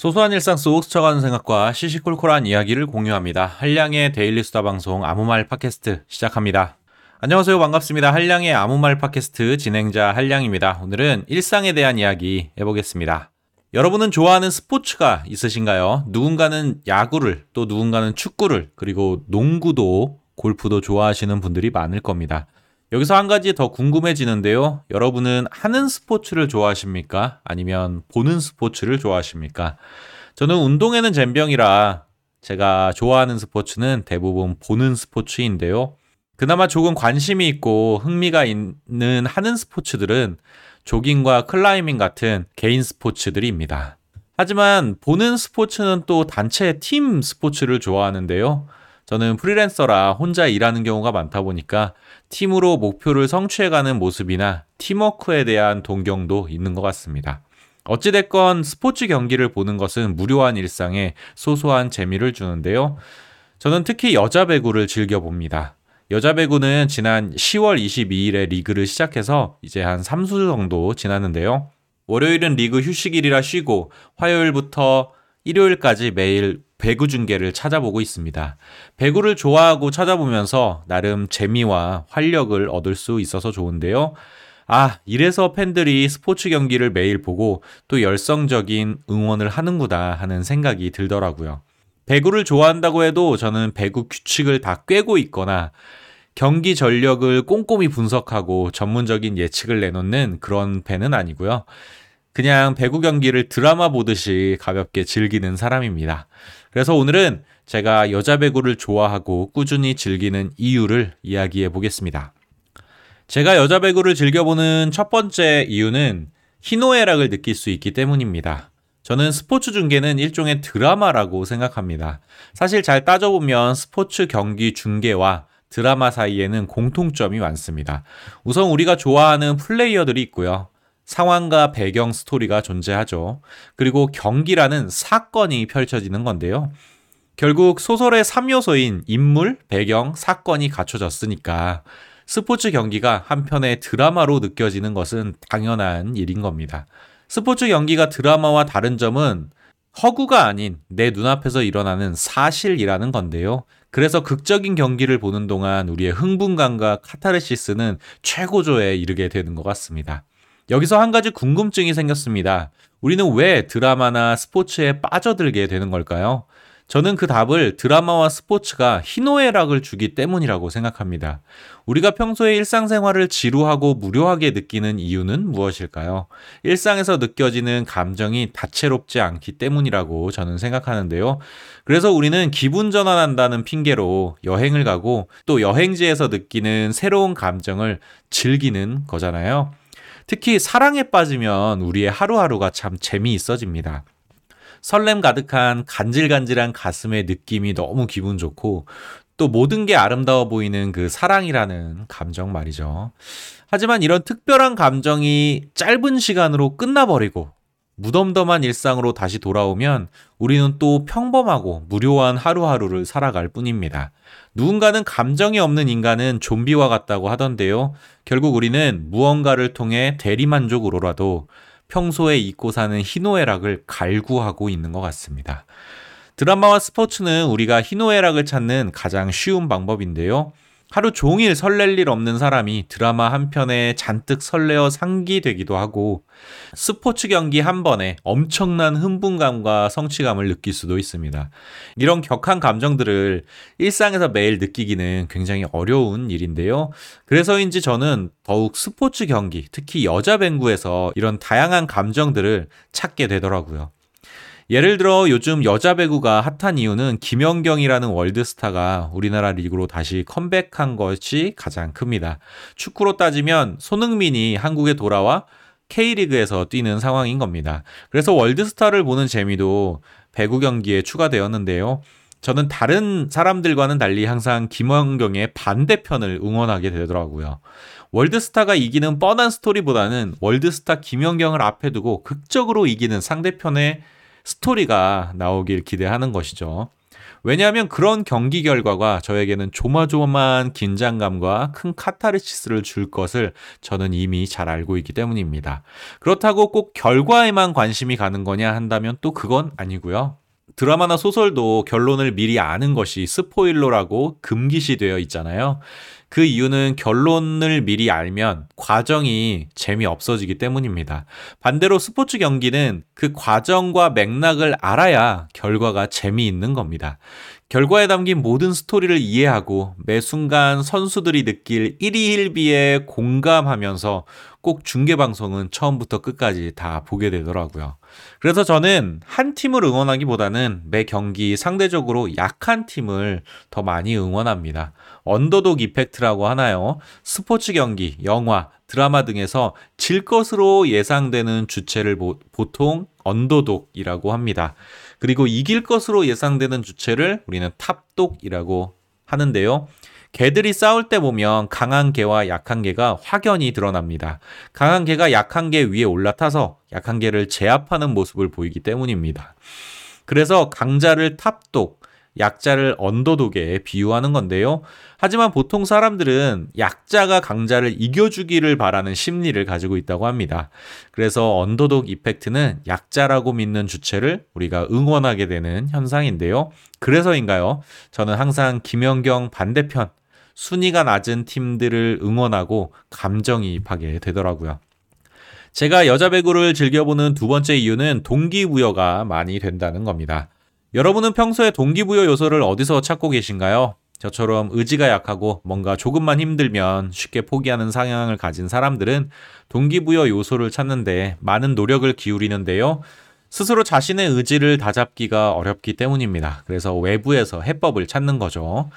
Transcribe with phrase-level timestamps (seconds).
[0.00, 3.44] 소소한 일상 속 스쳐가는 생각과 시시콜콜한 이야기를 공유합니다.
[3.44, 6.78] 한량의 daily 수다 방송 아무 말 팟캐스트 시작합니다.
[7.18, 7.58] 안녕하세요.
[7.58, 8.10] 반갑습니다.
[8.10, 10.80] 한량의 아무 말 팟캐스트 진행자 한량입니다.
[10.82, 13.30] 오늘은 일상에 대한 이야기 해보겠습니다.
[13.74, 16.06] 여러분은 좋아하는 스포츠가 있으신가요?
[16.08, 22.46] 누군가는 야구를, 또 누군가는 축구를, 그리고 농구도, 골프도 좋아하시는 분들이 많을 겁니다.
[22.92, 24.82] 여기서 한 가지 더 궁금해지는데요.
[24.90, 27.40] 여러분은 하는 스포츠를 좋아하십니까?
[27.44, 29.76] 아니면 보는 스포츠를 좋아하십니까?
[30.34, 32.04] 저는 운동에는 젬병이라
[32.40, 35.96] 제가 좋아하는 스포츠는 대부분 보는 스포츠인데요.
[36.36, 40.38] 그나마 조금 관심이 있고 흥미가 있는 하는 스포츠들은
[40.84, 43.98] 조깅과 클라이밍 같은 개인 스포츠들입니다.
[44.36, 48.66] 하지만 보는 스포츠는 또 단체 팀 스포츠를 좋아하는데요.
[49.06, 51.94] 저는 프리랜서라 혼자 일하는 경우가 많다 보니까
[52.28, 57.42] 팀으로 목표를 성취해가는 모습이나 팀워크에 대한 동경도 있는 것 같습니다.
[57.84, 62.96] 어찌됐건 스포츠 경기를 보는 것은 무료한 일상에 소소한 재미를 주는데요.
[63.58, 65.76] 저는 특히 여자 배구를 즐겨봅니다.
[66.10, 71.70] 여자 배구는 지난 10월 22일에 리그를 시작해서 이제 한 3수 정도 지났는데요.
[72.06, 75.12] 월요일은 리그 휴식일이라 쉬고 화요일부터
[75.44, 78.56] 일요일까지 매일 배구 중계를 찾아보고 있습니다.
[78.96, 84.14] 배구를 좋아하고 찾아보면서 나름 재미와 활력을 얻을 수 있어서 좋은데요.
[84.66, 91.62] 아, 이래서 팬들이 스포츠 경기를 매일 보고 또 열성적인 응원을 하는구나 하는 생각이 들더라고요.
[92.06, 95.72] 배구를 좋아한다고 해도 저는 배구 규칙을 다 꿰고 있거나
[96.34, 101.64] 경기 전력을 꼼꼼히 분석하고 전문적인 예측을 내놓는 그런 팬은 아니고요.
[102.32, 106.28] 그냥 배구 경기를 드라마 보듯이 가볍게 즐기는 사람입니다.
[106.70, 112.32] 그래서 오늘은 제가 여자 배구를 좋아하고 꾸준히 즐기는 이유를 이야기해 보겠습니다.
[113.26, 116.30] 제가 여자 배구를 즐겨보는 첫 번째 이유는
[116.62, 118.70] 희노애락을 느낄 수 있기 때문입니다.
[119.02, 122.20] 저는 스포츠 중계는 일종의 드라마라고 생각합니다.
[122.54, 128.02] 사실 잘 따져보면 스포츠 경기 중계와 드라마 사이에는 공통점이 많습니다.
[128.42, 130.69] 우선 우리가 좋아하는 플레이어들이 있고요.
[131.10, 133.40] 상황과 배경 스토리가 존재하죠.
[133.74, 136.70] 그리고 경기라는 사건이 펼쳐지는 건데요.
[137.34, 141.82] 결국 소설의 3요소인 인물, 배경, 사건이 갖춰졌으니까
[142.26, 146.86] 스포츠 경기가 한편의 드라마로 느껴지는 것은 당연한 일인 겁니다.
[147.28, 149.50] 스포츠 경기가 드라마와 다른 점은
[150.00, 153.64] 허구가 아닌 내 눈앞에서 일어나는 사실이라는 건데요.
[153.90, 160.22] 그래서 극적인 경기를 보는 동안 우리의 흥분감과 카타르시스는 최고조에 이르게 되는 것 같습니다.
[160.70, 162.70] 여기서 한 가지 궁금증이 생겼습니다.
[163.00, 166.44] 우리는 왜 드라마나 스포츠에 빠져들게 되는 걸까요?
[166.86, 171.40] 저는 그 답을 드라마와 스포츠가 희노애락을 주기 때문이라고 생각합니다.
[171.86, 176.26] 우리가 평소에 일상생활을 지루하고 무료하게 느끼는 이유는 무엇일까요?
[176.64, 181.38] 일상에서 느껴지는 감정이 다채롭지 않기 때문이라고 저는 생각하는데요.
[181.84, 189.72] 그래서 우리는 기분 전환한다는 핑계로 여행을 가고 또 여행지에서 느끼는 새로운 감정을 즐기는 거잖아요.
[190.30, 194.04] 특히 사랑에 빠지면 우리의 하루하루가 참 재미있어집니다.
[194.80, 198.86] 설렘 가득한 간질간질한 가슴의 느낌이 너무 기분 좋고
[199.36, 203.10] 또 모든 게 아름다워 보이는 그 사랑이라는 감정 말이죠.
[203.72, 207.50] 하지만 이런 특별한 감정이 짧은 시간으로 끝나버리고
[208.00, 214.10] 무덤덤한 일상으로 다시 돌아오면 우리는 또 평범하고 무료한 하루하루를 살아갈 뿐입니다.
[214.54, 217.92] 누군가는 감정이 없는 인간은 좀비와 같다고 하던데요.
[218.24, 221.48] 결국 우리는 무언가를 통해 대리만족으로라도
[221.88, 225.66] 평소에 잊고 사는 희노애락을 갈구하고 있는 것 같습니다.
[226.36, 230.52] 드라마와 스포츠는 우리가 희노애락을 찾는 가장 쉬운 방법인데요.
[230.92, 236.24] 하루 종일 설렐 일 없는 사람이 드라마 한 편에 잔뜩 설레어 상기되기도 하고
[236.74, 241.50] 스포츠 경기 한 번에 엄청난 흥분감과 성취감을 느낄 수도 있습니다.
[241.94, 243.44] 이런 격한 감정들을
[243.78, 246.90] 일상에서 매일 느끼기는 굉장히 어려운 일인데요.
[247.24, 253.92] 그래서인지 저는 더욱 스포츠 경기, 특히 여자 뱅구에서 이런 다양한 감정들을 찾게 되더라고요.
[254.70, 261.92] 예를 들어 요즘 여자 배구가 핫한 이유는 김연경이라는 월드스타가 우리나라 리그로 다시 컴백한 것이 가장
[261.92, 262.38] 큽니다.
[262.76, 265.44] 축구로 따지면 손흥민이 한국에 돌아와
[265.88, 267.82] K리그에서 뛰는 상황인 겁니다.
[268.10, 272.02] 그래서 월드스타를 보는 재미도 배구 경기에 추가되었는데요.
[272.40, 277.58] 저는 다른 사람들과는 달리 항상 김원경의 반대편을 응원하게 되더라고요.
[278.12, 284.02] 월드스타가 이기는 뻔한 스토리보다는 월드스타 김연경을 앞에 두고 극적으로 이기는 상대편의
[284.44, 286.90] 스토리가 나오길 기대하는 것이죠.
[287.42, 294.96] 왜냐하면 그런 경기 결과가 저에게는 조마조마한 긴장감과 큰 카타르시스를 줄 것을 저는 이미 잘 알고
[294.98, 295.82] 있기 때문입니다.
[296.20, 300.39] 그렇다고 꼭 결과에만 관심이 가는 거냐 한다면 또 그건 아니고요.
[300.80, 305.78] 드라마나 소설도 결론을 미리 아는 것이 스포일러라고 금기시되어 있잖아요.
[306.30, 311.26] 그 이유는 결론을 미리 알면 과정이 재미없어지기 때문입니다.
[311.60, 317.18] 반대로 스포츠 경기는 그 과정과 맥락을 알아야 결과가 재미있는 겁니다.
[317.68, 324.24] 결과에 담긴 모든 스토리를 이해하고 매 순간 선수들이 느낄 1위 1비에 공감하면서
[324.62, 327.96] 꼭 중계 방송은 처음부터 끝까지 다 보게 되더라고요.
[328.40, 334.92] 그래서 저는 한 팀을 응원하기보다는 매 경기 상대적으로 약한 팀을 더 많이 응원합니다.
[335.24, 336.98] 언더독 이펙트라고 하나요?
[337.22, 342.18] 스포츠 경기, 영화, 드라마 등에서 질 것으로 예상되는 주체를
[342.52, 344.74] 보통 underdog이라고 합니다.
[345.18, 348.94] 그리고 이길 것으로 예상되는 주체를 우리는 top dog이라고
[349.26, 349.86] 하는데요.
[350.32, 354.38] 개들이 싸울 때 보면 강한 개와 약한 개가 확연히 드러납니다.
[354.72, 359.54] 강한 개가 약한 개 위에 올라타서 약한 개를 제압하는 모습을 보이기 때문입니다.
[360.24, 362.00] 그래서 강자를 top dog,
[362.38, 364.82] 약자를 underdog에 비유하는 건데요.
[365.18, 370.70] 하지만 보통 사람들은 약자가 강자를 이겨주기를 바라는 심리를 가지고 있다고 합니다.
[371.10, 376.70] 그래서 언더독 이펙트는 약자라고 믿는 주체를 우리가 응원하게 되는 현상인데요.
[377.00, 377.82] 그래서인가요?
[378.12, 380.10] 저는 항상 김연경 반대편,
[380.60, 384.78] 순위가 낮은 팀들을 응원하고 감정이입하게 되더라고요.
[385.72, 390.50] 제가 여자 배구를 즐겨보는 두 번째 이유는 동기부여가 많이 된다는 겁니다.
[390.92, 393.94] 여러분은 평소에 동기부여 요소를 어디서 찾고 계신가요?
[394.18, 399.30] 저처럼 의지가 약하고 뭔가 조금만 힘들면 쉽게 포기하는 상향을 가진 사람들은
[399.70, 403.00] 동기부여 요소를 찾는데 많은 노력을 기울이는데요.
[403.50, 406.62] 스스로 자신의 의지를 다잡기가 어렵기 때문입니다.
[406.66, 408.90] 그래서 외부에서 해법을 찾는 거죠.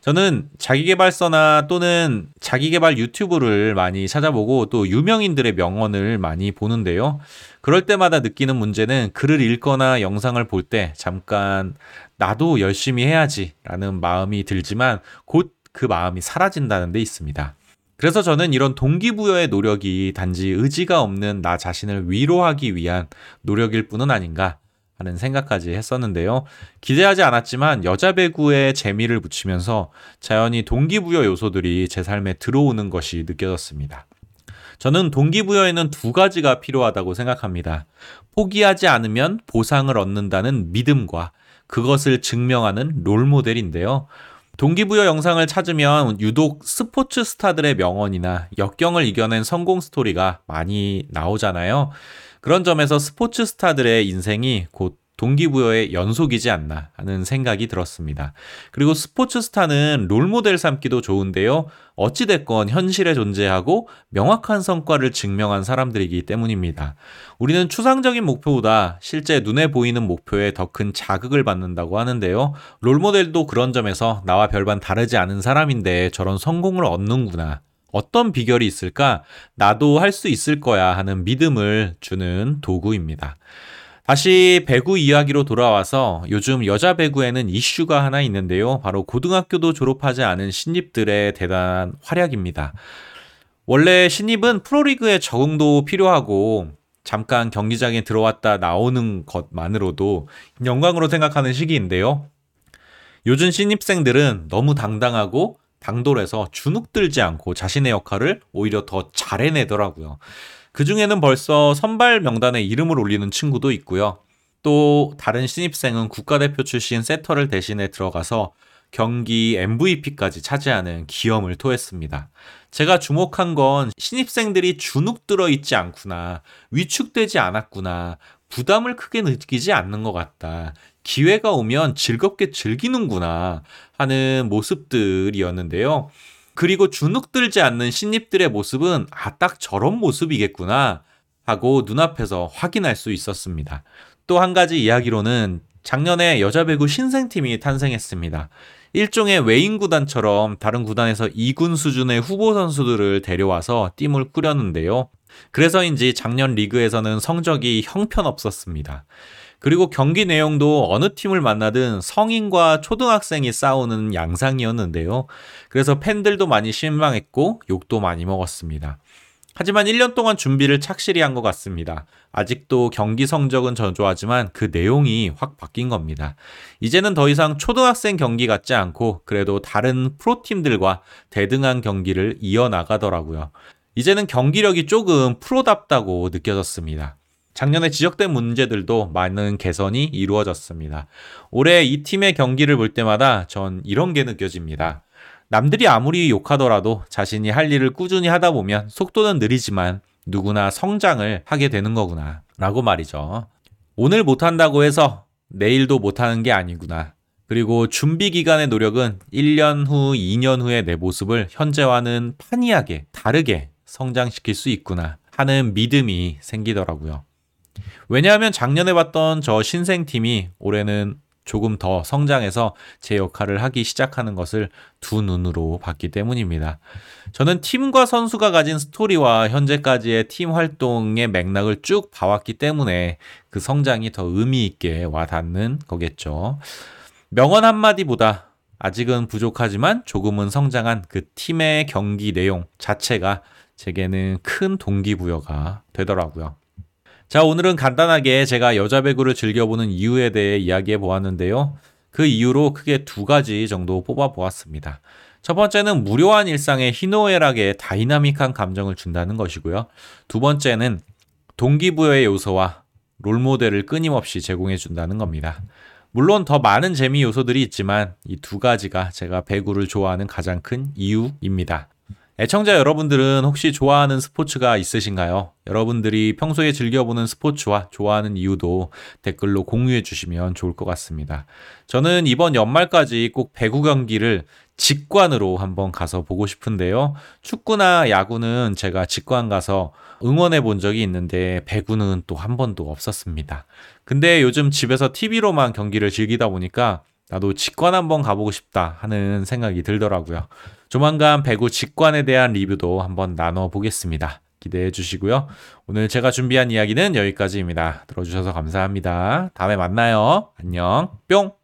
[0.00, 7.20] 저는 자기개발서나 또는 자기개발 유튜브를 많이 찾아보고 또 유명인들의 명언을 많이 보는데요.
[7.60, 11.74] 그럴 때마다 느끼는 문제는 글을 읽거나 영상을 볼 때 잠깐
[12.16, 17.54] 나도 열심히 해야지 라는 마음이 들지만 곧 그 마음이 사라진다는 데 있습니다.
[17.98, 23.08] 그래서 저는 이런 동기부여의 노력이 단지 의지가 없는 나 자신을 위로하기 위한
[23.42, 24.58] 노력일 뿐은 아닌가
[24.98, 26.44] 하는 생각까지 했었는데요.
[26.80, 29.90] 기대하지 않았지만 여자 배구에 재미를 붙이면서
[30.20, 34.06] 자연히 동기부여 요소들이 제 삶에 들어오는 것이 느껴졌습니다.
[34.78, 37.86] 저는 동기부여에는 두 가지가 필요하다고 생각합니다.
[38.36, 41.32] 포기하지 않으면 보상을 얻는다는 믿음과
[41.66, 44.06] 그것을 증명하는 롤모델인데요.
[44.58, 51.90] 동기부여 영상을 찾으면 유독 스포츠 스타들의 명언이나 역경을 이겨낸 성공 스토리가 많이 나오잖아요.
[52.40, 58.32] 그런 점에서 스포츠 스타들의 인생이 곧 동기부여의 연속이지 않나 하는 생각이 들었습니다.
[58.70, 61.66] 그리고 스포츠 스타는 롤모델 삼기도 좋은데요.
[61.96, 66.94] 어찌됐건 현실에 존재하고 명확한 성과를 증명한 사람들이기 때문입니다.
[67.38, 72.54] 우리는 추상적인 목표보다 실제 눈에 보이는 목표에 더 큰 자극을 받는다고 하는데요.
[72.80, 77.60] 롤모델도 그런 점에서 나와 별반 다르지 않은 사람인데 저런 성공을 얻는구나.
[77.90, 79.22] 어떤 비결이 있을까?
[79.56, 83.38] 나도 할 수 있을 거야 하는 믿음을 주는 도구입니다.
[84.08, 88.80] 다시 배구 이야기로 돌아와서 요즘 여자 배구에는 이슈가 하나 있는데요.
[88.80, 92.72] 바로 고등학교도 졸업하지 않은 신입들의 대단한 활약입니다.
[93.66, 96.68] 원래 신입은 프로리그에 적응도 필요하고
[97.04, 100.28] 잠깐 경기장에 들어왔다 나오는 것만으로도
[100.64, 102.30] 영광으로 생각하는 시기인데요.
[103.26, 110.18] 요즘 신입생들은 너무 당당하고 당돌해서 주눅 들지 않고 자신의 역할을 오히려 더 잘 해내더라고요.
[110.78, 114.20] 그 중에는 벌써 선발 명단에 이름을 올리는 친구도 있고요.
[114.62, 118.52] 또 다른 신입생은 국가대표 출신 세터를 대신해 들어가서
[118.92, 122.30] 경기 MVP까지 차지하는 기염을 토했습니다.
[122.70, 128.18] 제가 주목한 건 신입생들이 주눅 들어 있지 않구나, 위축되지 않았구나,
[128.48, 130.74] 부담을 크게 느끼지 않는 것 같다.
[131.02, 133.64] 기회가 오면 즐겁게 즐기는구나
[133.96, 136.08] 하는 모습들이었는데요.
[136.58, 141.04] 그리고 주눅 들지 않는 신입들의 모습은 아, 딱 저런 모습이겠구나
[141.46, 143.84] 하고 눈앞에서 확인할 수 있었습니다.
[144.26, 148.48] 또 한 가지 이야기로는 작년에 여자 배구 신생팀이 탄생했습니다.
[148.92, 155.10] 일종의 외인 구단처럼 다른 구단에서 2군 수준의 후보 선수들을 데려와서 팀을 꾸렸는데요.
[155.52, 159.04] 그래서인지 작년 리그에서는 성적이 형편없었습니다.
[159.60, 165.26] 그리고 경기 내용도 어느 팀을 만나든 성인과 초등학생이 싸우는 양상이었는데요.
[165.68, 168.98] 그래서 팬들도 많이 실망했고 욕도 많이 먹었습니다.
[169.60, 172.06] 하지만 1년 동안 준비를 착실히 한 것 같습니다.
[172.30, 176.36] 아직도 경기 성적은 저조하지만 그 내용이 확 바뀐 겁니다.
[176.80, 183.50] 이제는 더 이상 초등학생 경기 같지 않고 그래도 다른 프로팀들과 대등한 경기를 이어나가더라고요.
[183.96, 187.17] 이제는 경기력이 조금 프로답다고 느껴졌습니다.
[187.58, 191.08] 작년에 지적된 문제들도 많은 개선이 이루어졌습니다.
[191.50, 195.02] 올해 이 팀의 경기를 볼 때마다 전 이런 게 느껴집니다.
[195.48, 201.94] 남들이 아무리 욕하더라도 자신이 할 일을 꾸준히 하다 보면 속도는 느리지만 누구나 성장을 하게 되는
[201.94, 202.42] 거구나.
[202.58, 203.48] 라고 말이죠.
[203.96, 207.14] 오늘 못한다고 해서 내일도 못하는 게 아니구나.
[207.48, 214.68] 그리고 준비 기간의 노력은 1년 후, 2년 후의 내 모습을 현재와는 판이하게 다르게 성장시킬 수
[214.68, 217.24] 있구나 하는 믿음이 생기더라고요.
[218.08, 224.68] 왜냐하면 작년에 봤던 저 신생팀이 올해는 조금 더 성장해서 제 역할을 하기 시작하는 것을
[225.00, 226.78] 두 눈으로 봤기 때문입니다.
[227.32, 233.16] 저는 팀과 선수가 가진 스토리와 현재까지의 팀 활동의 맥락을 쭉 봐왔기 때문에
[233.48, 236.58] 그 성장이 더 의미 있게 와닿는 거겠죠.
[237.30, 243.42] 명언 한마디보다 아직은 부족하지만 조금은 성장한 그 팀의 경기 내용 자체가
[243.76, 246.56] 제게는 큰 동기부여가 되더라고요.
[247.28, 251.76] 자, 오늘은 간단하게 제가 여자 배구를 즐겨보는 이유에 대해 이야기해 보았는데요.
[252.10, 255.00] 그 이유로 크게 두 가지 정도 뽑아 보았습니다.
[255.42, 259.86] 첫 번째는 무료한 일상에 희노애락의 다이나믹한 감정을 준다는 것이고요.
[260.26, 261.00] 두 번째는
[261.58, 262.82] 동기부여의 요소와
[263.18, 265.62] 롤모델을 끊임없이 제공해 준다는 겁니다.
[266.12, 271.88] 물론 더 많은 재미 요소들이 있지만 이 두 가지가 제가 배구를 좋아하는 가장 큰 이유입니다.
[272.40, 275.50] 애청자 여러분들은 혹시 좋아하는 스포츠가 있으신가요?
[275.66, 278.92] 여러분들이 평소에 즐겨보는 스포츠와 좋아하는 이유도
[279.22, 281.46] 댓글로 공유해 주시면 좋을 것 같습니다.
[281.88, 284.44] 저는 이번 연말까지 꼭 배구 경기를
[284.76, 287.14] 직관으로 한번 가서 보고 싶은데요.
[287.42, 289.92] 축구나 야구는 제가 직관 가서
[290.24, 293.66] 응원해 본 적이 있는데 배구는 또 한 번도 없었습니다.
[294.04, 300.48] 근데 요즘 집에서 TV로만 경기를 즐기다 보니까 나도 직관 한번 가보고 싶다 하는 생각이 들더라고요.
[300.88, 304.40] 조만간 배구 직관에 대한 리뷰도 한번 나눠보겠습니다.
[304.60, 305.48] 기대해 주시고요.
[305.86, 308.04] 오늘 제가 준비한 이야기는 여기까지입니다.
[308.06, 309.50] 들어주셔서 감사합니다.
[309.54, 310.50] 다음에 만나요.
[310.58, 311.10] 안녕.
[311.28, 311.58] 뿅!